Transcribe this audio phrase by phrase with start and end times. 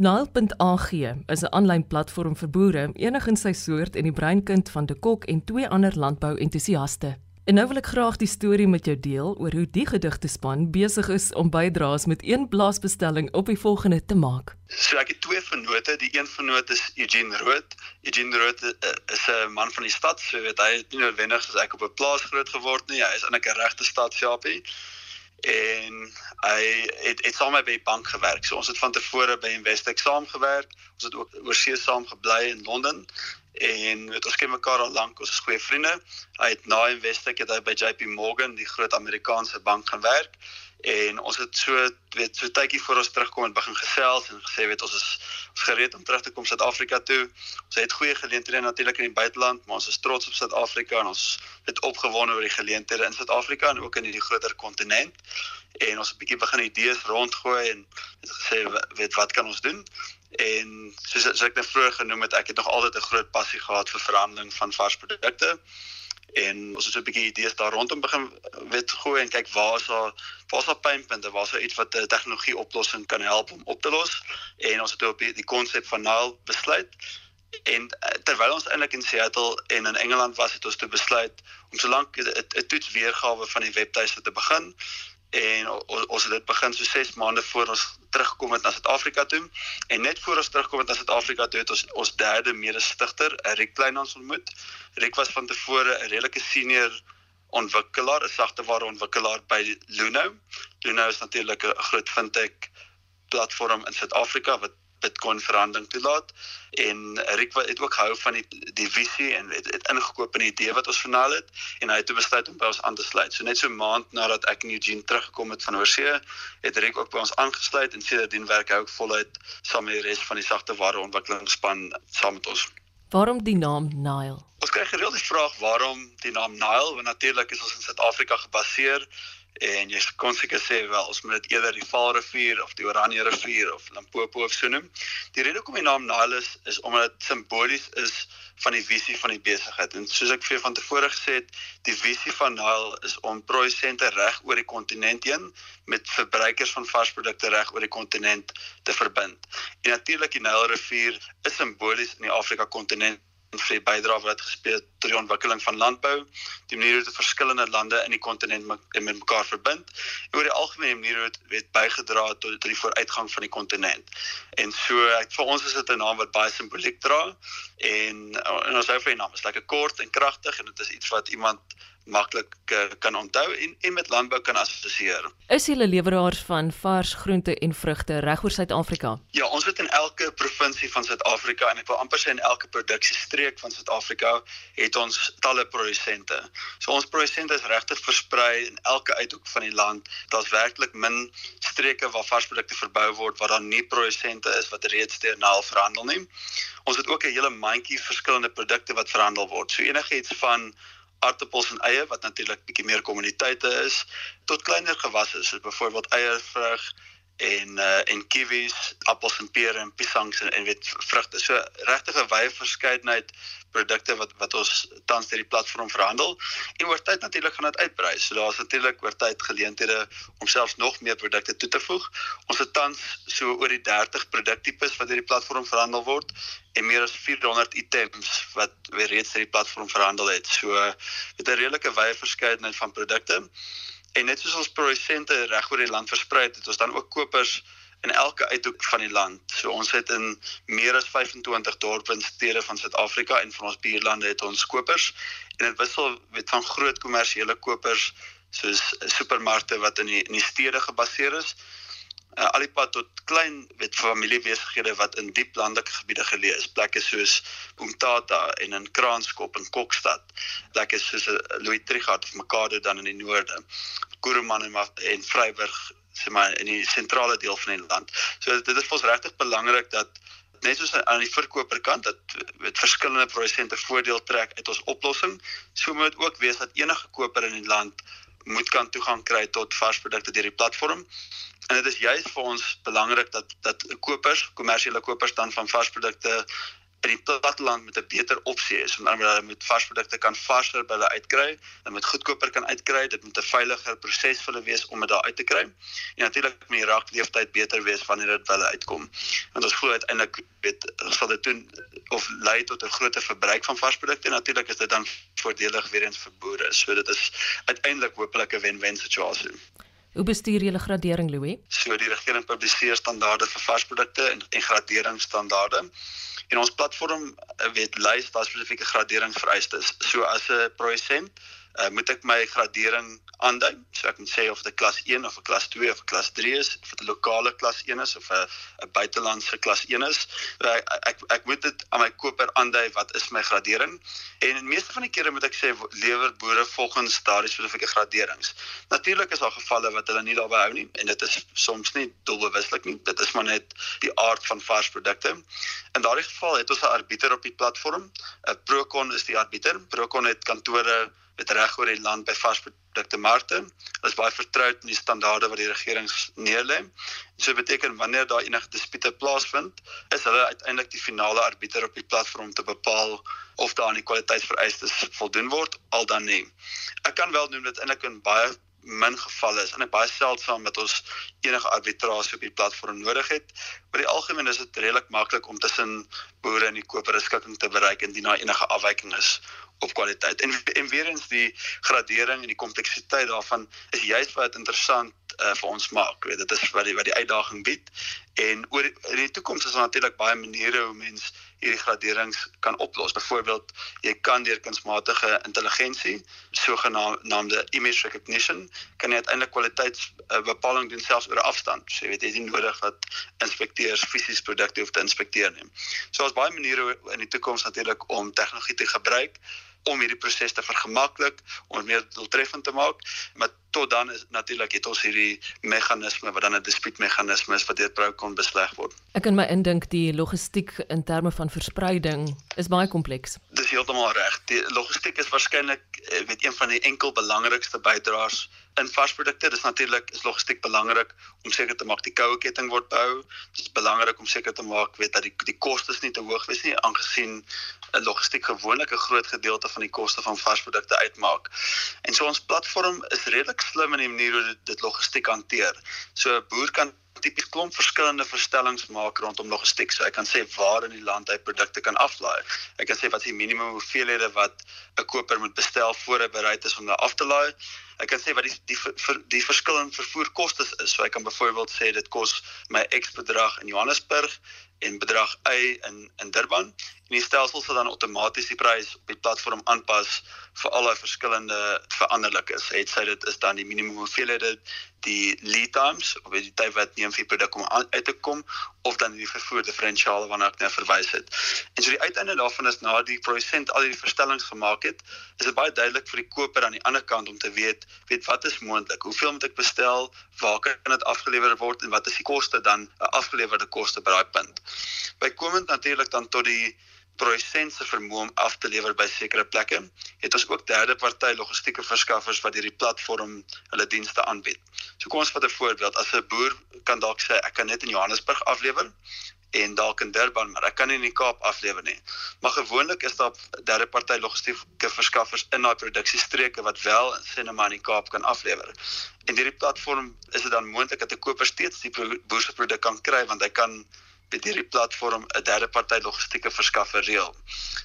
[0.00, 0.92] Nile.ag
[1.26, 4.94] is 'n aanlyn platform vir boere, enig in sy soort en die breinkind van De
[4.94, 7.18] Kok en twee ander landbou-entoesiaste.
[7.44, 10.70] En nou wil ek graag die storie met jou deel oor hoe die gedigte span
[10.70, 14.56] besig is om bydraes met een blaasbestelling op die volgende te maak.
[14.68, 17.74] So ek het twee vennote, die een vennoot is Eugene Rood.
[18.02, 21.42] Eugene Rood eh, is 'n man van die stad, so weet hy het nie noodwendig
[21.42, 23.04] soos ek op 'n plaas groot geword nie.
[23.04, 24.62] Hy is eintlik 'n regte stadsjapie
[25.40, 26.12] en
[26.44, 26.62] hy
[27.04, 28.44] het het saam by die bank gewerk.
[28.44, 30.72] So ons het van tevore by Investec saam gewerk.
[30.94, 33.04] Ons het ook oorsee saam gebly in Londen
[33.52, 35.20] en weet ons ken mekaar al lank.
[35.20, 35.92] Ons is goeie vriende.
[36.40, 40.36] Hy het na Investec het hy by JP Morgan, die groot Amerikaanse bank gaan werk
[40.80, 44.66] en ons het so weet so tydjie voor ons terugkom en begin gesels en gesê
[44.66, 45.08] weet ons is
[45.50, 47.20] ons gereed om terug te kom Suid-Afrika toe.
[47.66, 51.10] Ons het goeie geleenthede natuurlik in die buiteland, maar ons is trots op Suid-Afrika en
[51.12, 51.24] ons
[51.68, 55.14] het opgewonde oor die geleenthede in Suid-Afrika en ook in die groter kontinent.
[55.78, 57.86] En ons het 'n bietjie begin idees rondgooi en
[58.20, 58.64] het gesê
[58.96, 59.84] weet wat kan ons doen?
[60.30, 63.60] En soos, soos ek net vroeër genoem het, ek het nog altyd 'n groot passie
[63.60, 65.58] gehad vir verhandeling van vars produkte
[66.32, 68.32] en ons het so 'n bietjie idees daar rondom begin
[68.68, 70.12] weet gooi en kyk waar is daar
[70.48, 73.62] waar is daar pynpunte waar is daar iets wat 'n tegnologie oplossing kan help om
[73.64, 74.22] op te los.
[74.56, 76.88] En ons het op die konsep van Nile besluit.
[77.62, 81.42] En eh, terwyl ons eintlik in Seattle en in Engeland was het ons toe besluit
[81.70, 84.76] om solank 'n toets weergawe van die webtuiste te begin
[85.30, 89.48] en ons het dit begin so 6 maande voor ons teruggekom het na Suid-Afrika toe
[89.86, 93.74] en net voor ons terugkom het na Suid-Afrika toe het ons ons derde mede-stigter, Rick
[93.74, 94.50] Kleinhans ontmoet.
[94.94, 97.00] Rick was van tevore 'n redelike senior
[97.50, 100.34] ontwikkelaar, 'n sagteware ontwikkelaar by Luno.
[100.80, 102.70] Luno is natuurlik 'n groot fintech
[103.28, 106.32] platform in Suid-Afrika wat Bitcoin verandering toelaat
[106.70, 110.50] en Rick het ook gehou van die die visie en het, het ingekoop in die
[110.52, 111.48] idee wat ons vernaal het
[111.78, 113.32] en hy het besluit om by ons aan te sluit.
[113.32, 116.20] So net so 'n maand nadat ek in Eugene teruggekom het van oorsee,
[116.60, 120.02] het Rick ook by ons aangesluit en sedertdien werk hy ook voluit saam met die
[120.02, 122.68] res van die sagte ware ontwikkelingsspan saam met ons.
[123.10, 124.38] Waarom die naam Nile?
[124.62, 128.36] Ons kry gereeld die vraag waarom die naam Nile, want natuurlik is ons in Suid-Afrika
[128.36, 129.06] gebaseer
[129.58, 133.24] en jy kon seker sê wel ons moet dit eerder die Vaalrivier of die Oranje
[133.26, 134.86] rivier of Limpopo of so noem.
[135.36, 138.14] Die rede hoekom die naam Nile is is omdat dit simbolies is
[138.64, 139.94] van die visie van die besigheid.
[139.96, 141.54] En soos ek vir van tevore gesê het,
[141.88, 145.48] die visie van Nile is om produsente reg oor die kontinent heen
[145.92, 148.52] met verbruikers van varsprodukte reg oor die kontinent
[148.84, 149.50] te verbind.
[149.82, 151.16] En natuurlik die Nile rivier
[151.48, 153.20] is simbolies in die Afrika kontinent
[153.58, 156.16] vir die bydrae wat gespeel het tot die ontwikkeling van landbou,
[156.70, 159.90] die manier hoe dit verskillende lande in die kontinent met, met mekaar verbind
[160.30, 164.14] en oor die algemene manier hoe dit bygedra tot, tot die vooruitgang van die kontinent.
[164.62, 167.22] En so ek vir ons is dit 'n naam wat baie simboliek dra
[167.76, 169.34] en, en ons hou van die naam.
[169.34, 171.60] Dit is lekker kort en kragtig en dit is iets wat iemand
[172.10, 175.30] maklik uh, kan onthou en en met landbou kan assosieer.
[175.48, 179.16] Is julle leweraars van vars groente en vrugte reg oor Suid-Afrika?
[179.30, 182.68] Ja, ons het in elke provinsie van Suid-Afrika en ek wil amper sê in elke
[182.68, 184.32] produksiestreek van Suid-Afrika
[184.78, 186.38] het ons talle produsente.
[186.78, 190.08] So ons produsente is regtig versprei in elke uithoek van die land.
[190.34, 191.18] Daar's werklik min
[191.58, 196.04] streke waar varsprodukte verbou word waar daar nie produsente is wat reeds deur Naal verhandel
[196.04, 196.22] nie.
[196.84, 199.70] Ons het ook 'n hele mandjie verskillende produkte wat verhandel word.
[199.70, 200.74] So enigiets van
[201.26, 204.04] aartappels en eie wat natuurlik bietjie meer kommuniteite is
[204.50, 206.90] tot kleiner gewasse soos byvoorbeeld eiervrug
[207.40, 208.76] en uh, en kiwis,
[209.08, 211.38] appels en pere en piesangs en, en weet vrugte.
[211.40, 211.56] So
[211.88, 213.32] regtig 'n wye verskeidenheid
[213.70, 216.36] produkte wat wat ons tans deur die platform verhandel.
[216.76, 218.14] En oor tyd natuurlik gaan dit uitbrei.
[218.18, 219.98] So daar's natuurlik oor tyd geleenthede
[220.38, 222.10] om selfs nog meer produkte toe te voeg.
[222.46, 226.32] Ons het tans so oor die 30 produktipes wat deur die platform verhandel word
[226.78, 230.46] en meer as 400 items wat reeds deur die platform verhandel het.
[230.46, 230.74] So
[231.36, 233.42] met 'n redelike wye verskeidenheid van produkte.
[234.12, 237.10] En net soos ons produsente reg oor die land versprei het, het ons dan ook
[237.10, 237.62] kopers
[238.00, 239.40] in elke uithoek van die land.
[239.52, 243.78] So ons het in meer as 25 dorpe en stede van Suid-Afrika en van ons
[243.78, 245.12] buurlande het ons kopers.
[245.56, 248.12] En dit wissel met van groot kommersiële kopers
[248.50, 248.80] soos
[249.18, 251.54] supermarkte wat in die in die stede gebaseer is.
[252.38, 256.68] Uh, al die pad tot klein weet familiebesighede wat in diep landelike gebiede geleë is.
[256.72, 257.40] Plekke soos
[257.82, 260.22] Umtata en in Kraanskop en Kokstad.
[260.72, 263.62] Plekke soos uh, Louis Trichardt of Makado dan in die noorde.
[264.20, 264.76] Kuruman en,
[265.14, 265.80] en Vryburg
[266.12, 268.12] sê maar in die sentrale deel van die land.
[268.38, 270.08] So dit is vir ons regtig belangrik dat
[270.60, 272.16] net soos aan die verkoperkant dat
[272.58, 275.38] met verskillende produsente voordeel trek uit ons oplossing
[275.72, 278.02] so moet ook wees dat enige koper in die land
[278.44, 281.06] moet kan toegang kry tot varsprodukte deur die platform.
[281.68, 286.44] En dit is juist vir ons belangrik dat dat kopers, kommersiële kopers dan van varsprodukte
[287.00, 290.92] in die platteland met 'n beter opsie is omdat hulle met varsprodukte kan varser by
[290.92, 294.86] hulle uitkry, hulle met goedkoper kan uitkry, dit moet 'n veiliger proses vir hulle wees
[294.86, 295.62] om dit daar uit te kry.
[296.14, 299.10] En natuurlik moet die rakleeftyd beter wees wanneer dit hulle uitkom.
[299.52, 301.70] Want ons glo uiteindelik weet sal dit doen
[302.08, 306.02] of lei tot 'n groter verbruik van varsprodukte en natuurlik is dit dan voordelig weer
[306.02, 306.72] eens vir boere.
[306.72, 307.32] So dit is
[307.64, 309.50] uiteindelik hopelik 'n wen-wen situasie.
[310.12, 311.58] Hoe bestuur julle gradering Louis?
[311.68, 315.84] So die regering publiseer standaarde vir varsprodukte en, en graderingsstandaarde.
[316.50, 319.94] En ons platform eh, weet lys daar spesifieke graderingsvereistes.
[319.98, 321.30] So as 'n produsent
[321.78, 323.72] uh, moet ek my gradering aandui.
[323.96, 326.30] So ek moet sê of dit klas 1 of 'n klas 2 of 'n klas
[326.36, 328.46] 3 is, of dit 'n lokale klas 1 is of 'n
[328.84, 330.26] 'n buitelandse klas 1 is.
[330.60, 334.00] Ek ek ek moet dit aan my koper aandui wat is my gradering.
[334.38, 338.54] En in meeste van die kere moet ek sê lewer boere volgens daardie spesifieke graderings.
[338.88, 342.12] Natuurlik is daar gevalle wat hulle nie daarby hou nie en dit is soms nie
[342.24, 343.00] doelbewuslik nie.
[343.04, 345.32] Dit is maar net die aard van varsprodukte.
[345.96, 348.12] In daardie geval het ons 'n arbiter op die platform.
[348.48, 349.80] 'n Procon is die arbiter.
[349.80, 353.60] Procon het kantore met reg oor die land by varsprodukte markte.
[353.64, 356.80] Hulle is baie vertroud met die standaarde wat die regering neerlê.
[357.40, 359.80] So beteken wanneer daar enige dispute plaasvind,
[360.16, 363.16] is hulle uiteindelik die finale arbiter op die platform te bepaal
[363.56, 366.44] of daar aan die kwaliteitsvereistes voldoen word al dan nie.
[367.08, 370.64] Ek kan wel noem dit eintlik in baie min gevalle is en ek baie seldsaam
[370.64, 370.94] dat ons
[371.40, 373.52] enige arbitrasie op die platform nodig het.
[373.90, 376.06] Maar die algemeen is dit redelik maklik om tussen
[376.40, 379.40] boere en die koper 'n skikking te bereik indien daar enige afwyking is
[379.78, 380.40] op kwaliteit.
[380.40, 385.54] En en weer eens die gradering en die kompleksiteit daarvan is juist wat interessant uh,
[385.54, 386.24] vir ons maak.
[386.24, 387.90] Weet dit is wat die wat die uitdaging bied.
[388.40, 392.78] En oor in die toekoms is daar natuurlik baie maniere hoe mens hierdie graderings kan
[392.78, 393.12] oplos.
[393.12, 393.72] Byvoorbeeld,
[394.06, 396.16] jy kan deur kunsmatige intelligensie,
[396.50, 398.62] sogenaamde image recognition,
[398.96, 401.84] kan jy uiteindelik kwaliteitsbepaling doen selfs oor afstand.
[401.92, 403.10] So jy weet jy het nie nodig dat
[403.44, 405.66] inspekteurs fisies produkte hoef te inspekteer nie.
[406.10, 409.42] So daar's baie maniere in die toekoms natuurlik om tegnologie te gebruik
[409.88, 413.00] om hierdie proses te vergemaklik, om meer doeltreffend te maak,
[413.40, 417.76] maar tot dan is natuurlik het ons hierdie meganisme wat dan 'n dispuutmeganisme is wat
[417.76, 418.94] deur Procon besleg word.
[419.12, 423.36] Ek kan my indink die logistiek in terme van verspreiding is baie kompleks.
[423.50, 424.40] Dis heeltemal reg.
[424.44, 429.50] Die logistiek is waarskynlik eh, weet een van die enkel belangrikste bydraers in varsprodukte.
[429.50, 433.22] Dis natuurlik is logistiek belangrik om seker te maak die koue ketting word behou.
[433.56, 436.46] Dit is belangrik om seker te maak weet dat die die kostes nie te hoog
[436.46, 437.44] wees nie aangesien
[437.92, 441.50] 'n logistiek gewoonlik 'n groot gedeelte van die koste van varsprodukte uitmaak.
[442.02, 445.76] En so ons platform is redelik slim in die manier hoe dit, logistiek hanteer.
[446.14, 449.92] So 'n boer kan tipies klomp verskillende verstellings maak rondom logistiek.
[449.92, 452.40] So hy kan sê waar in die land hy produkte kan aflaai.
[452.78, 454.64] Hy kan sê wat die minimum hoeveelhede wat
[454.98, 457.52] 'n koper moet bestel voor hy bereid is om dit af te laai.
[458.00, 460.94] Hy kan sê wat die die vir die verskillende vervoerkoste is.
[460.94, 464.30] So hy kan byvoorbeeld sê dit kos my X bedrag in Johannesburg
[464.86, 466.72] en bedrag Y in in Durban
[467.10, 470.20] en die stelsel sal dan outomaties die prys op die platform aanpas
[470.62, 471.58] vir al daai verskillende
[471.96, 472.68] veranderlikes.
[472.74, 474.52] Het sy dit is dan die minimum hoeveelhede
[475.06, 478.42] die lead times of die tyd wat neem vir produk om uit te kom
[478.88, 481.32] of dan die vervoer diferensiale waarna ek nou verwys het.
[481.74, 485.02] En so die uiteinde daarvan is na die produsent al hierdie verstellings gemaak het,
[485.38, 488.28] is dit baie duidelik vir die koper aan die ander kant om te weet, weet
[488.28, 489.02] wat is moontlik?
[489.08, 490.12] Hoeveel moet ek bestel?
[490.40, 494.16] Waar kan dit afgelewer word en wat is die koste dan 'n afgelewerde koste by
[494.16, 494.60] daai punt?
[495.18, 496.76] Bykomend natuurlik dan tot die
[497.16, 499.80] produsent se vermoë om af te lewer by sekere plekke.
[500.22, 503.42] Het ons ook derde party logistieke verskaffers wat hierdie platform
[503.72, 504.60] hulle dienste aanbied.
[504.98, 505.96] So kom ons vat 'n voorbeeld.
[505.96, 508.92] As 'n boer kan dalk sê ek kan net in Johannesburg aflewer
[509.50, 511.98] en dalk in Durban, maar ek kan nie in die Kaap aflewer nie.
[512.40, 513.32] Maar gewoonlik is daar
[513.64, 518.22] derde party logistieke verskaffers in daai produksiestreke wat wel in Senema in die Kaap kan
[518.22, 518.70] aflewer.
[519.26, 521.90] En hierdie platform is dit dan moontlik dat 'n koper steeds die
[522.26, 523.84] boer se produk kan kry want hy kan
[524.30, 527.34] met hierdie platform 'n derde party logistieke verskaffer reël.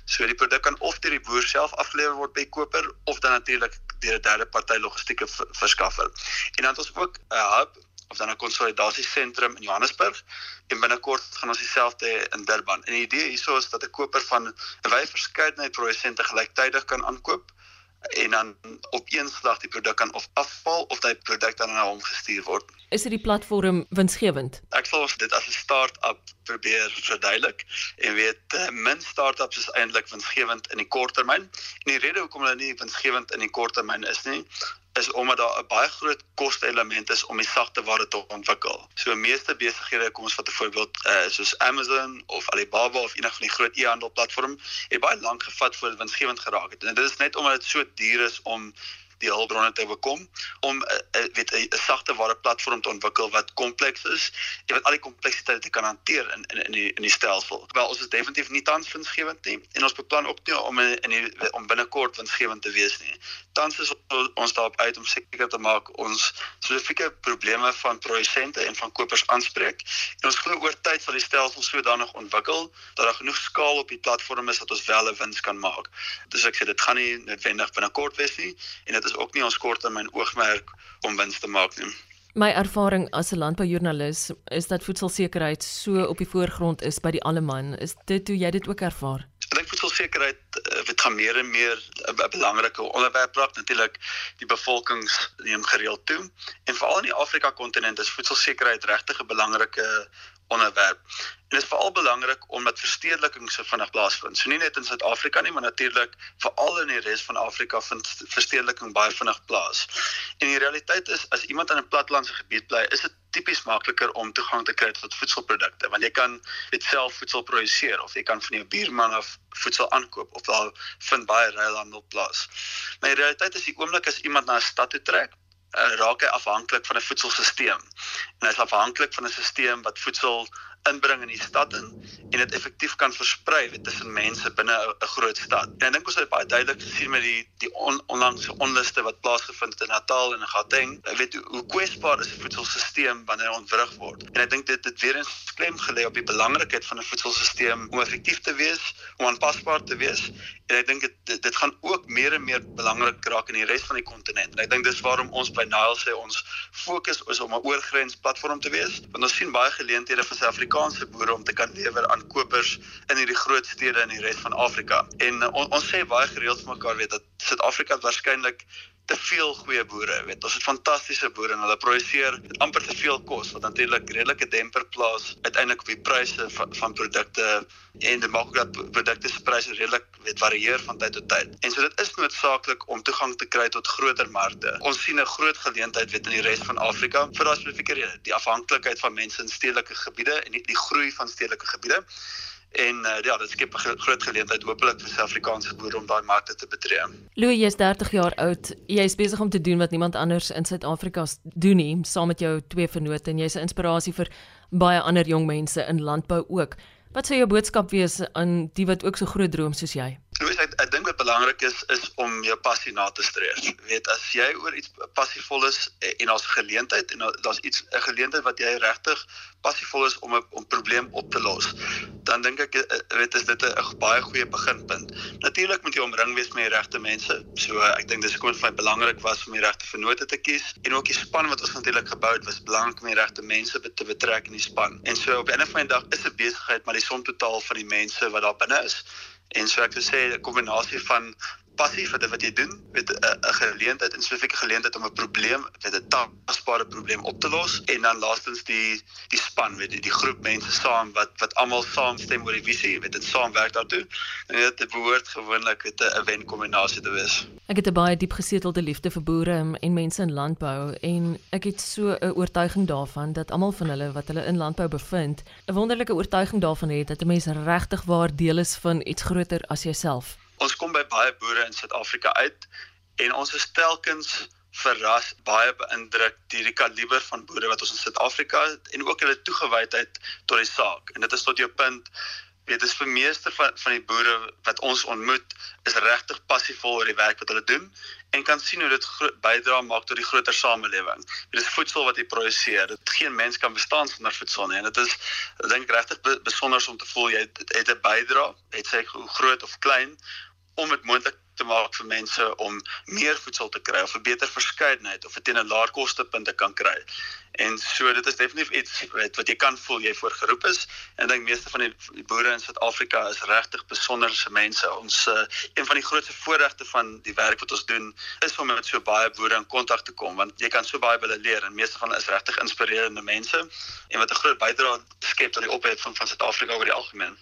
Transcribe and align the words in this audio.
So 0.06 0.26
die 0.26 0.36
produk 0.36 0.62
kan 0.62 0.80
of 0.80 1.00
deur 1.00 1.12
die 1.12 1.26
boer 1.28 1.44
self 1.44 1.74
afgelewer 1.74 2.16
word 2.16 2.34
by 2.34 2.46
koper 2.46 2.92
of 3.04 3.20
dan 3.20 3.32
natuurlik 3.32 3.80
deur 4.00 4.16
'n 4.18 4.22
derde 4.22 4.46
party 4.46 4.78
logistieke 4.78 5.28
verskaffer. 5.52 6.12
En 6.56 6.64
dan 6.64 6.72
het 6.74 6.78
ons 6.78 6.96
ook 6.96 7.18
'n 7.18 7.50
hub 7.58 7.72
of 8.08 8.18
dan 8.18 8.30
'n 8.30 8.36
konsolidasiesentrum 8.36 9.56
in 9.56 9.62
Johannesburg 9.62 10.24
en 10.68 10.80
binnekort 10.80 11.24
gaan 11.32 11.50
ons 11.50 11.58
dieselfde 11.58 12.28
in 12.36 12.46
Durban. 12.46 12.84
En 12.84 12.94
die 12.94 13.02
idee 13.02 13.28
hierso 13.30 13.58
is 13.58 13.70
dat 13.70 13.84
'n 13.84 13.90
koper 13.90 14.22
van 14.22 14.48
'n 14.48 14.90
wye 14.90 15.08
verskeidenheid 15.08 15.72
produsente 15.72 16.24
gelyktydig 16.24 16.86
kan 16.86 17.06
aankoop 17.06 17.52
en 18.08 18.32
dan 18.32 18.56
op 18.90 19.04
een 19.06 19.30
slag 19.30 19.60
die 19.60 19.70
produk 19.70 19.96
kan 19.96 20.14
of 20.14 20.28
afval 20.34 20.84
of 20.84 21.00
daai 21.00 21.16
produk 21.16 21.58
dan 21.58 21.74
na 21.74 21.84
hom 21.90 22.02
gestuur 22.02 22.44
word. 22.44 22.72
Is 22.90 23.02
dit 23.02 23.12
die 23.12 23.22
platform 23.22 23.86
winsgewend? 23.90 24.62
Ek 24.70 24.86
sal 24.86 25.08
dit 25.18 25.34
as 25.34 25.48
'n 25.48 25.52
start-up 25.52 26.20
probeer 26.44 26.92
verduidelik 27.02 27.66
en 27.98 28.14
weet 28.14 28.56
uh, 28.56 28.70
min 28.70 29.02
start-ups 29.02 29.58
is 29.58 29.70
eintlik 29.72 30.08
winsgewend 30.08 30.72
in 30.72 30.78
die 30.78 30.88
kort 30.88 31.14
termyn. 31.14 31.50
En 31.84 31.92
die 31.92 32.00
rede 32.00 32.20
hoekom 32.20 32.42
hulle 32.42 32.56
nie 32.56 32.74
winsgewend 32.78 33.32
in 33.32 33.40
die 33.40 33.50
kort 33.50 33.74
termyn 33.74 34.04
is 34.04 34.24
nie, 34.24 34.46
is 35.00 35.12
omdat 35.12 35.38
daar 35.38 35.60
'n 35.60 35.68
baie 35.68 35.90
groot 35.90 36.24
koste 36.36 36.68
element 36.68 37.10
is 37.10 37.26
om 37.26 37.38
die 37.38 37.48
sagte 37.48 37.84
ware 37.84 38.08
te 38.08 38.28
ontwikkel. 38.28 38.90
So 38.94 39.16
meeste 39.16 39.56
besighede, 39.56 40.12
kom 40.12 40.24
ons 40.24 40.34
vat 40.34 40.48
'n 40.48 40.52
voorbeeld, 40.52 41.06
uh, 41.06 41.28
soos 41.28 41.58
Amazon 41.58 42.24
of 42.26 42.50
Alibaba 42.50 43.00
of 43.00 43.16
enige 43.16 43.34
van 43.34 43.48
die 43.48 43.56
groot 43.56 43.78
e-handel 43.78 44.12
platforms, 44.12 44.86
het 44.88 45.00
baie 45.00 45.20
lank 45.20 45.44
gevat 45.44 45.76
voor 45.76 45.90
dit 45.90 45.98
winsgewend 45.98 46.40
geraak 46.40 46.72
het. 46.72 46.84
En 46.84 46.96
dit 46.96 47.12
is 47.12 47.18
net 47.18 47.36
omdat 47.36 47.54
dit 47.54 47.64
so 47.64 47.84
duur 47.96 48.26
is 48.26 48.42
om 48.42 48.74
die 49.26 49.34
hulpbronne 49.34 49.72
te 49.78 49.86
bekom 49.90 50.22
om 50.60 50.82
uh, 50.84 51.00
uh, 51.20 51.26
weet 51.38 51.52
'n 51.54 51.82
sagte 51.86 52.16
ware 52.16 52.38
platform 52.38 52.82
te 52.82 52.90
ontwikkel 52.90 53.30
wat 53.30 53.54
kompleks 53.54 54.06
is 54.16 54.32
en 54.66 54.76
wat 54.76 54.84
al 54.84 54.98
die 54.98 55.06
kompleksiteite 55.08 55.70
kan 55.70 55.84
hanteer 55.84 56.32
in 56.36 56.46
in 56.54 56.66
in 56.66 56.72
die 56.72 56.90
in 56.94 57.02
die 57.02 57.12
stelsel. 57.12 57.66
Wel 57.74 57.88
ons 57.88 58.00
is 58.00 58.10
definitief 58.10 58.50
nie 58.50 58.62
tans 58.62 58.92
winsgewend 58.92 59.46
nie 59.46 59.60
en 59.74 59.84
ons 59.84 59.94
beplan 59.94 60.28
ook 60.28 60.40
nie 60.46 60.58
om 60.60 60.80
in, 60.80 61.00
in 61.00 61.10
die, 61.10 61.52
om 61.52 61.68
binnekort 61.68 62.18
winsgewend 62.18 62.62
te 62.62 62.72
wees 62.72 63.00
nie. 63.00 63.16
Tans 63.54 63.80
is 63.80 63.94
ons 64.34 64.54
daarop 64.54 64.80
uit 64.82 64.98
om 64.98 65.06
seker 65.06 65.50
te 65.50 65.58
maak 65.58 65.92
ons 65.98 66.34
spesifieke 66.60 67.12
probleme 67.28 67.74
van 67.74 68.00
produsente 68.00 68.62
en 68.62 68.76
van 68.76 68.92
kopers 68.92 69.24
aanspreek. 69.28 69.82
En 70.20 70.30
ons 70.30 70.40
glo 70.44 70.60
oor 70.60 70.76
tyd 70.82 71.02
sal 71.02 71.18
die 71.18 71.24
stelsel 71.24 71.64
sodanig 71.64 72.14
ontwikkel 72.14 72.68
dat 72.96 73.06
daar 73.06 73.18
genoeg 73.20 73.38
skaal 73.38 73.82
op 73.84 73.90
die 73.90 74.02
platform 74.08 74.50
is 74.50 74.60
dat 74.60 74.72
ons 74.72 74.86
wel 74.86 75.12
'n 75.12 75.16
wins 75.22 75.42
kan 75.42 75.60
maak. 75.60 75.90
Dus 76.30 76.44
ek 76.44 76.56
sê 76.56 76.66
dit 76.66 76.82
gaan 76.82 76.96
nie 76.96 77.18
noodwendig 77.18 77.72
binnekort 77.72 78.16
wees 78.16 78.36
nie 78.38 78.54
en 78.86 78.94
dit 78.94 79.06
is 79.06 79.15
ook 79.18 79.34
nie 79.34 79.44
ons 79.44 79.58
korttermyn 79.58 80.14
oogmerk 80.14 80.72
om 81.02 81.18
wins 81.18 81.40
te 81.40 81.48
maak 81.48 81.78
nie. 81.78 81.94
My 82.36 82.50
ervaring 82.52 83.08
as 83.12 83.32
'n 83.32 83.38
landboujoernalis 83.38 84.32
is 84.46 84.68
dat 84.68 84.84
voedselsekerheid 84.84 85.64
so 85.64 86.04
op 86.04 86.18
die 86.18 86.28
voorgrond 86.28 86.82
is 86.82 87.00
by 87.00 87.12
die 87.12 87.24
alleman. 87.24 87.76
Is 87.80 87.96
dit 88.06 88.28
hoe 88.28 88.38
jy 88.38 88.50
dit 88.52 88.68
ook 88.68 88.82
ervaar? 88.82 89.24
Ek 89.46 89.56
dink 89.56 89.68
voedselsekerheid 89.68 90.60
word 90.86 91.02
gaan 91.02 91.16
meer 91.16 91.38
en 91.38 91.50
meer 91.50 91.78
'n 92.12 92.30
belangrike 92.32 92.82
onderwerp 92.82 93.36
raak. 93.36 93.56
Natuurlik 93.56 93.96
die 94.38 94.48
bevolkings 94.48 95.32
neem 95.38 95.64
gereeld 95.64 96.06
toe 96.06 96.30
en 96.64 96.76
veral 96.76 96.98
in 96.98 97.10
die 97.10 97.14
Afrika 97.14 97.52
kontinent 97.52 98.00
is 98.00 98.10
voedselsekerheid 98.10 98.84
regtig 98.84 99.22
'n 99.22 99.28
belangrike 99.28 100.10
onderwerp. 100.48 101.00
En 101.48 101.58
dit 101.58 101.62
is 101.62 101.68
veral 101.68 101.92
belangrik 101.92 102.52
omdat 102.52 102.80
verstedeliking 102.80 103.52
so 103.52 103.64
vinnig 103.64 103.90
plaasvind. 103.90 104.38
So 104.38 104.50
nie 104.50 104.58
net 104.58 104.78
in 104.78 104.84
Suid-Afrika 104.84 105.42
nie, 105.42 105.52
maar 105.52 105.62
natuurlik 105.62 106.14
veral 106.38 106.82
in 106.82 106.88
die 106.88 107.00
res 107.00 107.22
van 107.24 107.36
Afrika 107.36 107.82
vind 107.82 108.08
verstedeliking 108.28 108.94
baie 108.94 109.12
vinnig 109.12 109.46
plaas. 109.46 109.86
En 110.38 110.48
die 110.48 110.58
realiteit 110.58 111.08
is 111.08 111.30
as 111.30 111.46
iemand 111.46 111.70
in 111.70 111.78
'n 111.78 111.88
plattelandse 111.88 112.34
gebied 112.34 112.68
bly, 112.68 112.86
is 112.90 113.02
dit 113.02 113.14
tipies 113.30 113.64
makliker 113.64 114.12
om 114.12 114.34
toegang 114.34 114.66
te 114.66 114.74
kry 114.74 114.92
tot 114.92 115.16
voedselprodukte 115.20 115.90
want 115.94 116.04
jy 116.04 116.12
kan 116.16 116.38
dit 116.72 116.84
self 116.84 117.18
voedsel 117.20 117.44
produseer 117.44 118.02
of 118.04 118.14
jy 118.14 118.24
kan 118.24 118.42
van 118.42 118.58
jou 118.58 118.68
buurman 118.76 119.16
af 119.18 119.38
voedsel 119.64 119.92
aankoop 119.92 120.36
of 120.36 120.42
daar 120.42 120.72
vind 121.10 121.26
baie 121.26 121.52
ruilhandel 121.52 122.06
plaas. 122.10 122.48
Maar 123.00 123.16
die 123.16 123.22
realiteit 123.24 123.56
is 123.56 123.64
die 123.64 123.78
oomblik 123.78 124.08
as 124.08 124.22
iemand 124.22 124.46
na 124.46 124.56
'n 124.56 124.62
stad 124.62 124.90
toe 124.90 125.02
trek, 125.02 125.36
uh, 125.78 125.96
raak 126.02 126.22
hy 126.22 126.28
afhanklik 126.28 126.86
van 126.86 126.98
'n 126.98 127.08
voedselstelsel. 127.08 127.82
En 128.40 128.48
hy 128.48 128.54
is 128.54 128.64
afhanklik 128.66 129.14
van 129.14 129.26
'n 129.26 129.30
stelsel 129.32 129.82
wat 129.82 130.00
voedsel 130.00 130.48
inbring 130.90 131.22
in 131.22 131.32
die 131.34 131.42
stad 131.42 131.74
in 131.74 131.88
en 132.30 132.42
dit 132.42 132.54
effektief 132.58 132.96
kan 132.96 133.14
versprei 133.14 133.82
tussen 133.82 134.12
mense 134.14 134.52
binne 134.58 134.76
'n 134.76 135.08
groot 135.16 135.38
stad. 135.38 135.70
En 135.78 135.88
ek 135.88 135.94
dink 135.94 136.08
ons 136.08 136.16
het 136.16 136.30
baie 136.30 136.46
duidelik 136.46 136.82
gesien 136.82 137.10
met 137.10 137.22
die 137.22 137.48
die 137.64 137.72
on, 137.74 138.02
onlangse 138.08 138.58
onluste 138.58 139.02
wat 139.02 139.22
plaasgevind 139.22 139.74
het 139.74 139.82
in 139.82 139.94
Natal 139.94 140.34
en 140.34 140.40
in 140.40 140.48
Gauteng. 140.48 141.00
Ek 141.04 141.18
weet 141.18 141.34
hoe, 141.34 141.66
kwesbaar 141.66 142.20
is 142.20 142.32
'n 142.34 142.42
voedselstelsel 142.42 143.24
wanneer 143.26 143.50
hy 143.50 143.56
ontwrig 143.56 143.94
word. 143.98 144.24
En 144.34 144.42
ek 144.42 144.50
dink 144.50 144.66
dit 144.66 144.86
het 144.86 145.02
weer 145.02 145.16
eens 145.16 145.54
klem 145.56 145.78
gelê 145.78 146.06
op 146.06 146.14
die 146.14 146.24
belangrikheid 146.24 146.86
van 146.86 146.98
'n 146.98 147.04
voedselstelsel 147.04 147.88
om 147.90 148.02
effektief 148.02 148.40
te 148.42 148.54
wees, 148.54 148.94
om 149.18 149.26
aanpasbaar 149.26 149.84
te 149.84 149.96
wees. 149.96 150.32
En 150.68 150.76
ek 150.76 150.88
dink 150.88 151.02
dit 151.02 151.42
dit 151.42 151.56
gaan 151.56 151.78
ook 151.82 152.08
meer 152.08 152.34
en 152.34 152.44
meer 152.44 152.62
belangrik 152.76 153.26
raak 153.26 153.50
in 153.50 153.54
die 153.54 153.66
res 153.66 153.84
van 153.84 153.96
die 153.96 154.06
kontinent. 154.06 154.56
En 154.56 154.64
ek 154.64 154.70
dink 154.70 154.84
dis 154.84 155.00
waarom 155.00 155.30
ons 155.30 155.52
by 155.52 155.64
Nile 155.64 155.98
sê 155.98 156.12
ons 156.14 156.44
fokus 156.72 157.22
is 157.28 157.40
om 157.40 157.54
'n 157.54 157.64
oorgrens 157.64 158.16
platform 158.16 158.60
te 158.60 158.70
wees. 158.70 159.02
Want 159.12 159.24
ons 159.24 159.36
sien 159.36 159.52
baie 159.52 159.72
geleenthede 159.72 160.24
vir 160.24 160.38
Suid-Afrika 160.38 160.75
Suid-Afrikaanse 160.76 161.06
boere 161.12 161.34
om 161.34 161.44
te 161.44 161.54
kan 161.54 161.72
lewer 161.74 162.08
aan 162.12 162.28
kopers 162.28 162.80
in 163.08 163.18
hierdie 163.18 163.36
groot 163.36 163.66
stede 163.66 164.02
in 164.04 164.12
die 164.12 164.20
res 164.20 164.42
van 164.44 164.54
Afrika. 164.54 165.06
En 165.24 165.38
uh, 165.40 165.48
on, 165.56 165.70
ons 165.72 165.86
sê 165.88 166.02
baie 166.04 166.28
gereeld 166.28 166.60
vir 166.66 166.74
mekaar 166.74 166.98
weet 167.00 167.14
dat 167.16 167.24
Suid-Afrika 167.40 167.98
waarskynlik 168.04 168.66
te 169.06 169.16
veel 169.18 169.54
goeie 169.54 169.84
boere, 169.86 170.16
weet. 170.26 170.44
Ons 170.44 170.56
het 170.58 170.66
fantastiese 170.66 171.30
boere 171.38 171.54
en 171.54 171.62
hulle 171.62 171.78
produseer 171.82 172.38
amper 172.64 172.84
te 172.86 172.96
veel 172.98 173.20
kos 173.30 173.52
wat 173.54 173.66
natuurlik 173.68 174.10
redelike 174.10 174.48
demper 174.54 174.86
plaas 174.96 175.36
uiteindelik 175.42 175.84
op 175.84 175.92
die 175.92 176.00
pryse 176.10 176.48
van, 176.56 176.74
van 176.80 176.96
produkte 176.98 177.46
en 178.00 178.24
dit 178.24 178.32
maak 178.34 178.54
dat 178.58 178.72
produkte 178.96 179.30
se 179.30 179.44
pryse 179.46 179.76
redelik 179.78 180.08
weet 180.26 180.42
varieer 180.42 180.82
van 180.88 180.98
tyd 181.02 181.14
tot 181.20 181.28
tyd. 181.30 181.54
En 181.62 181.72
so 181.76 181.86
dit 181.86 182.02
is 182.02 182.12
noodsaaklik 182.18 182.88
om 182.90 183.04
toegang 183.06 183.36
te 183.38 183.46
kry 183.58 183.68
tot 183.76 183.88
groter 183.98 184.32
markte. 184.32 184.74
Ons 184.82 185.04
sien 185.04 185.22
'n 185.22 185.34
groot 185.36 185.58
geleentheid 185.68 186.12
weet 186.12 186.26
in 186.26 186.38
die 186.40 186.46
res 186.50 186.66
van 186.66 186.78
Afrika 186.78 187.28
vir 187.38 187.46
daai 187.46 187.56
spesifieke 187.62 187.94
rede, 187.94 188.18
die 188.24 188.34
afhanklikheid 188.34 189.00
van 189.00 189.14
mense 189.14 189.42
in 189.42 189.50
stedelike 189.50 189.96
gebiede 189.96 190.42
en 190.42 190.52
die, 190.52 190.64
die 190.66 190.82
groei 190.88 191.12
van 191.12 191.30
stedelike 191.30 191.68
gebiede 191.68 192.04
en 192.76 192.96
uh, 193.06 193.20
ja, 193.22 193.38
dit 193.38 193.50
skep 193.50 193.74
'n 193.74 193.98
groot 193.98 194.24
geleentheid 194.24 194.64
hopelik 194.64 195.00
vir 195.00 195.10
Suid-Afrikaanse 195.10 195.76
boere 195.76 195.98
om 195.98 196.06
daai 196.06 196.22
markte 196.24 196.56
te 196.56 196.68
betree. 196.68 197.04
Louis, 197.34 197.58
jy 197.60 197.66
is 197.66 197.76
30 197.76 198.12
jaar 198.12 198.36
oud. 198.36 198.74
Jy 198.88 199.04
is 199.04 199.16
besig 199.16 199.40
om 199.40 199.50
te 199.50 199.62
doen 199.62 199.78
wat 199.78 199.92
niemand 199.92 200.16
anders 200.16 200.52
in 200.52 200.66
Suid-Afrika 200.66 201.26
doen 201.44 201.78
nie, 201.78 201.98
saam 202.04 202.28
met 202.28 202.40
jou 202.40 202.62
twee 202.68 202.88
vennote 202.88 203.32
en 203.32 203.38
jy's 203.38 203.56
'n 203.56 203.68
inspirasie 203.68 204.14
vir 204.14 204.30
baie 204.70 205.02
ander 205.02 205.28
jong 205.28 205.46
mense 205.46 205.82
in 205.88 206.02
landbou 206.02 206.46
ook. 206.48 206.76
Wat 207.16 207.30
sou 207.30 207.38
jou 207.38 207.48
boodskap 207.48 207.94
wees 207.96 208.18
aan 208.36 208.70
die 208.76 208.86
wat 208.86 209.04
ook 209.08 209.16
so 209.16 209.26
groot 209.26 209.52
droom 209.52 209.74
soos 209.74 209.94
jy? 209.96 210.18
Louis, 210.42 210.58
ek, 210.60 210.74
ek 210.84 210.90
dink 210.92 211.06
wat 211.08 211.16
belangrik 211.22 211.62
is 211.64 211.78
is 211.94 212.02
om 212.20 212.42
jou 212.44 212.58
passie 212.66 212.92
na 212.92 213.06
te 213.16 213.24
streef. 213.24 213.62
Weet 213.88 214.10
as 214.12 214.26
jy 214.36 214.48
oor 214.60 214.76
iets 214.76 214.92
passievol 215.16 215.64
is 215.70 215.78
eh, 216.04 216.12
en 216.20 216.28
daar's 216.28 216.44
'n 216.44 216.56
geleentheid 216.58 217.14
en 217.16 217.24
daar's 217.46 217.62
iets 217.64 217.86
'n 217.88 218.04
geleentheid 218.10 218.44
wat 218.44 218.60
jy 218.60 218.74
regtig 218.84 219.22
passievol 219.62 220.06
is 220.06 220.20
om 220.20 220.36
'n 220.36 220.44
om 220.52 220.68
probleem 220.68 221.08
op 221.12 221.32
te 221.32 221.40
los, 221.40 221.72
dan 222.26 222.42
dink 222.42 222.60
ek 222.64 222.76
eh, 222.80 223.00
weet 223.18 223.36
is 223.38 223.46
dit 223.46 223.66
'n 223.66 223.98
baie 224.02 224.22
goeie 224.22 224.48
beginpunt. 224.48 225.12
Natuurlik 225.46 225.84
moet 225.84 225.94
jy 225.94 226.02
omring 226.02 226.34
wees 226.36 226.52
met 226.54 226.66
die 226.68 226.76
regte 226.76 227.00
mense. 227.00 227.36
So 227.54 227.80
ek 227.82 228.08
dink 228.08 228.22
dis 228.22 228.34
hoekom 228.34 228.52
dit 228.52 228.62
vir 228.62 228.70
my 228.70 228.76
belangrik 228.82 229.20
was 229.22 229.46
om 229.48 229.54
die 229.54 229.66
regte 229.66 229.86
vennote 229.86 230.26
te 230.26 230.38
kies 230.38 230.74
en 230.82 230.96
ook 230.96 231.06
die 231.06 231.18
span 231.18 231.50
wat 231.50 231.62
ons 231.62 231.74
natuurlik 231.78 232.08
gebou 232.08 232.34
het 232.34 232.46
was 232.46 232.64
belangrik 232.64 233.02
om 233.02 233.08
die 233.08 233.20
regte 233.22 233.42
mense 233.42 233.80
te 233.80 234.06
betrek 234.06 234.48
in 234.48 234.58
die 234.58 234.66
span. 234.70 235.00
En 235.04 235.16
so 235.16 235.40
op 235.40 235.50
'n 235.50 235.62
of 235.62 235.76
ander 235.76 235.94
dag 235.96 236.06
is 236.10 236.26
'n 236.26 236.36
besigheid 236.36 236.86
maar 236.86 236.98
die 236.98 237.06
som 237.06 237.24
totaal 237.24 237.62
van 237.62 237.78
die 237.78 237.90
mense 237.98 238.30
wat 238.30 238.42
daar 238.42 238.58
binne 238.58 238.84
is. 238.84 239.04
En 239.48 239.68
so 239.68 239.82
ek 239.82 239.94
sou 239.94 240.04
sê 240.04 240.34
'n 240.34 240.42
kombinasie 240.42 241.00
van 241.00 241.36
passie 241.76 242.08
vir 242.08 242.20
dit 242.20 242.30
wat 242.30 242.42
jy 242.42 242.52
doen, 242.54 242.72
met 242.94 243.10
'n 243.12 243.54
geleentheid, 243.60 244.16
'n 244.16 244.22
spesifieke 244.22 244.58
geleentheid 244.58 244.96
om 244.96 245.06
'n 245.06 245.14
probleem, 245.14 245.62
met 245.84 245.94
'n 245.96 246.08
tasbare 246.46 246.86
probleem 246.88 247.24
op 247.26 247.40
te 247.40 247.50
los 247.50 247.82
en 247.86 248.02
dan 248.02 248.18
laastens 248.18 248.64
die 248.64 249.02
die 249.28 249.40
span, 249.40 249.76
weet 249.76 249.94
jy, 249.94 250.00
die 250.00 250.18
groep 250.20 250.42
mense 250.44 250.72
saam 250.72 251.12
wat 251.14 251.32
wat 251.38 251.56
almal 251.56 251.84
saamstem 251.84 252.46
oor 252.46 252.54
die 252.54 252.64
visie, 252.64 253.00
weet 253.00 253.12
dit 253.12 253.24
saamwerk 253.24 253.74
daartoe. 253.74 254.08
En 254.48 254.74
dit 254.76 254.90
behoort 254.92 255.28
gewoonlik 255.28 255.84
'n 255.86 256.26
wen 256.26 256.46
kombinasie 256.46 257.02
te 257.02 257.10
wees. 257.10 257.48
Ek 257.68 257.76
het 257.76 257.88
'n 257.88 257.94
baie 257.94 258.18
diep 258.18 258.32
gesetelde 258.32 258.82
liefde 258.82 259.12
vir 259.12 259.24
boere 259.24 259.78
en 259.80 259.94
mense 259.94 260.22
in 260.22 260.34
landbou 260.34 260.94
en 261.02 261.40
ek 261.50 261.64
het 261.64 261.82
so 261.82 262.18
'n 262.20 262.32
oortuiging 262.32 262.88
daarvan 262.88 263.34
dat 263.34 263.52
almal 263.52 263.72
van 263.72 263.90
hulle 263.90 264.12
wat 264.12 264.28
hulle 264.28 264.46
in 264.46 264.58
landbou 264.58 264.88
bevind, 264.88 265.44
'n 265.66 265.74
wonderlike 265.74 266.14
oortuiging 266.14 266.62
daarvan 266.62 266.90
het 266.90 267.08
dat 267.08 267.22
'n 267.22 267.28
mens 267.28 267.46
regtig 267.46 268.02
waar 268.04 268.36
deel 268.36 268.58
is 268.58 268.76
van 268.76 269.02
iets 269.06 269.24
groter 269.24 269.62
as 269.68 269.84
jouself. 269.84 270.45
Ons 270.64 270.76
kom 270.76 270.94
by 270.96 271.04
baie 271.12 271.34
boere 271.42 271.66
in 271.66 271.74
Suid-Afrika 271.74 272.34
uit 272.34 272.68
en 273.26 273.34
ons 273.34 273.54
is 273.54 273.72
telkens 273.72 274.48
verras, 274.76 275.32
baie 275.48 275.72
beïndruk 275.80 276.38
deur 276.52 276.68
die 276.68 276.76
kaliber 276.76 277.22
van 277.30 277.46
boere 277.48 277.70
wat 277.72 277.84
ons 277.86 277.94
in 277.96 278.02
Suid-Afrika 278.02 278.64
het 278.70 278.90
en 278.98 279.06
ook 279.08 279.24
hulle 279.24 279.38
toegewydheid 279.48 280.20
tot 280.46 280.58
die 280.60 280.68
saak. 280.68 281.14
En 281.16 281.24
dit 281.24 281.38
is 281.38 281.46
tot 281.48 281.62
jou 281.64 281.70
punt 281.82 282.12
weet 282.66 282.82
dis 282.82 282.94
vir 282.98 283.10
meeste 283.14 283.52
van 283.54 283.76
van 283.82 283.94
die 283.94 284.04
boere 284.10 284.36
wat 284.68 284.80
ons 284.90 285.04
ontmoet 285.14 285.56
is 285.90 285.98
regtig 286.06 286.40
passievol 286.50 286.98
oor 287.00 287.10
die 287.10 287.18
werk 287.20 287.42
wat 287.42 287.52
hulle 287.54 287.64
doen 287.72 287.84
en 288.38 288.46
kan 288.48 288.60
sien 288.60 288.82
hoe 288.82 288.90
dit 288.90 289.06
bydra 289.44 289.82
maak 289.86 290.08
tot 290.10 290.18
die 290.20 290.26
groter 290.26 290.54
samelewing. 290.54 291.22
Dit 291.54 291.62
is 291.62 291.70
voedsel 291.76 292.08
wat 292.08 292.18
jy 292.20 292.26
produseer. 292.32 292.90
Dit 292.92 293.14
geen 293.20 293.36
mens 293.36 293.58
kan 293.62 293.74
bestaan 293.78 294.10
sonder 294.12 294.34
voedsel 294.36 294.68
nie 294.72 294.82
en 294.82 294.90
dit 294.90 294.98
is 295.04 295.14
ek 295.62 295.70
dink 295.76 295.94
regtig 295.98 296.42
besonder 296.48 296.90
om 296.90 296.98
te 296.98 297.10
voel 297.14 297.30
jy 297.36 297.46
het 297.46 297.94
'n 297.94 298.02
bydra, 298.10 298.48
het 298.78 298.90
sê 298.92 299.06
hoe 299.14 299.28
groot 299.38 299.64
of 299.64 299.78
klein 299.86 300.18
om 300.76 300.90
dit 300.90 301.04
moontlik 301.04 301.38
te 301.56 301.64
maak 301.64 301.96
vir 301.96 302.08
mense 302.10 302.46
om 302.64 302.78
meer 303.18 303.38
voedsel 303.44 303.70
te 303.72 303.80
kry 303.90 304.02
of 304.04 304.16
'n 304.16 304.24
beter 304.28 304.48
verskeidenheid 304.48 305.26
of 305.26 305.38
teen 305.42 305.60
'n 305.60 305.68
laer 305.68 305.92
kostepunte 305.98 306.54
kan 306.62 306.74
kry. 306.74 306.98
En 307.52 307.78
so 307.78 308.14
dit 308.14 308.26
is 308.26 308.36
definitief 308.36 308.72
iets 308.80 309.06
wat, 309.12 309.36
wat 309.36 309.48
jy 309.48 309.56
kan 309.56 309.78
voel 309.78 310.00
jy 310.00 310.14
voorgeroep 310.14 310.66
is. 310.66 310.88
En 311.16 311.24
ek 311.24 311.30
dink 311.30 311.48
meeste 311.50 311.70
van 311.70 311.80
die 311.86 312.24
boere 312.24 312.52
in 312.52 312.60
Suid-Afrika 312.60 313.30
is 313.30 313.42
regtig 313.42 313.86
besonderse 313.86 314.52
mense. 314.52 314.92
Ons 315.00 315.28
uh, 315.28 315.46
een 315.74 315.86
van 315.86 315.96
die 315.96 316.06
grootste 316.10 316.34
voorregte 316.34 316.86
van 316.86 317.22
die 317.22 317.34
werk 317.34 317.60
wat 317.60 317.72
ons 317.72 317.86
doen 317.86 318.16
is 318.40 318.58
om 318.58 318.68
met 318.68 318.86
so 318.86 319.00
baie 319.00 319.32
boere 319.32 319.56
in 319.56 319.68
kontak 319.68 320.04
te 320.04 320.12
kom 320.12 320.36
want 320.36 320.60
jy 320.60 320.68
kan 320.68 320.84
so 320.84 321.00
baie 321.00 321.18
by 321.20 321.28
hulle 321.28 321.42
leer 321.48 321.64
en 321.64 321.74
meeste 321.74 321.98
van 321.98 322.10
hulle 322.10 322.22
is 322.22 322.32
regtig 322.36 322.60
inspirerende 322.60 323.22
mense 323.22 323.58
en 324.10 324.20
wat 324.20 324.32
'n 324.32 324.42
groot 324.44 324.58
bydrae 324.58 325.00
skep 325.20 325.52
tot 325.52 325.64
die 325.64 325.72
ophef 325.72 326.02
van 326.02 326.16
van 326.16 326.28
Suid-Afrika 326.28 326.74
oor 326.74 326.92
die 326.92 327.00
algemeen. 327.00 327.38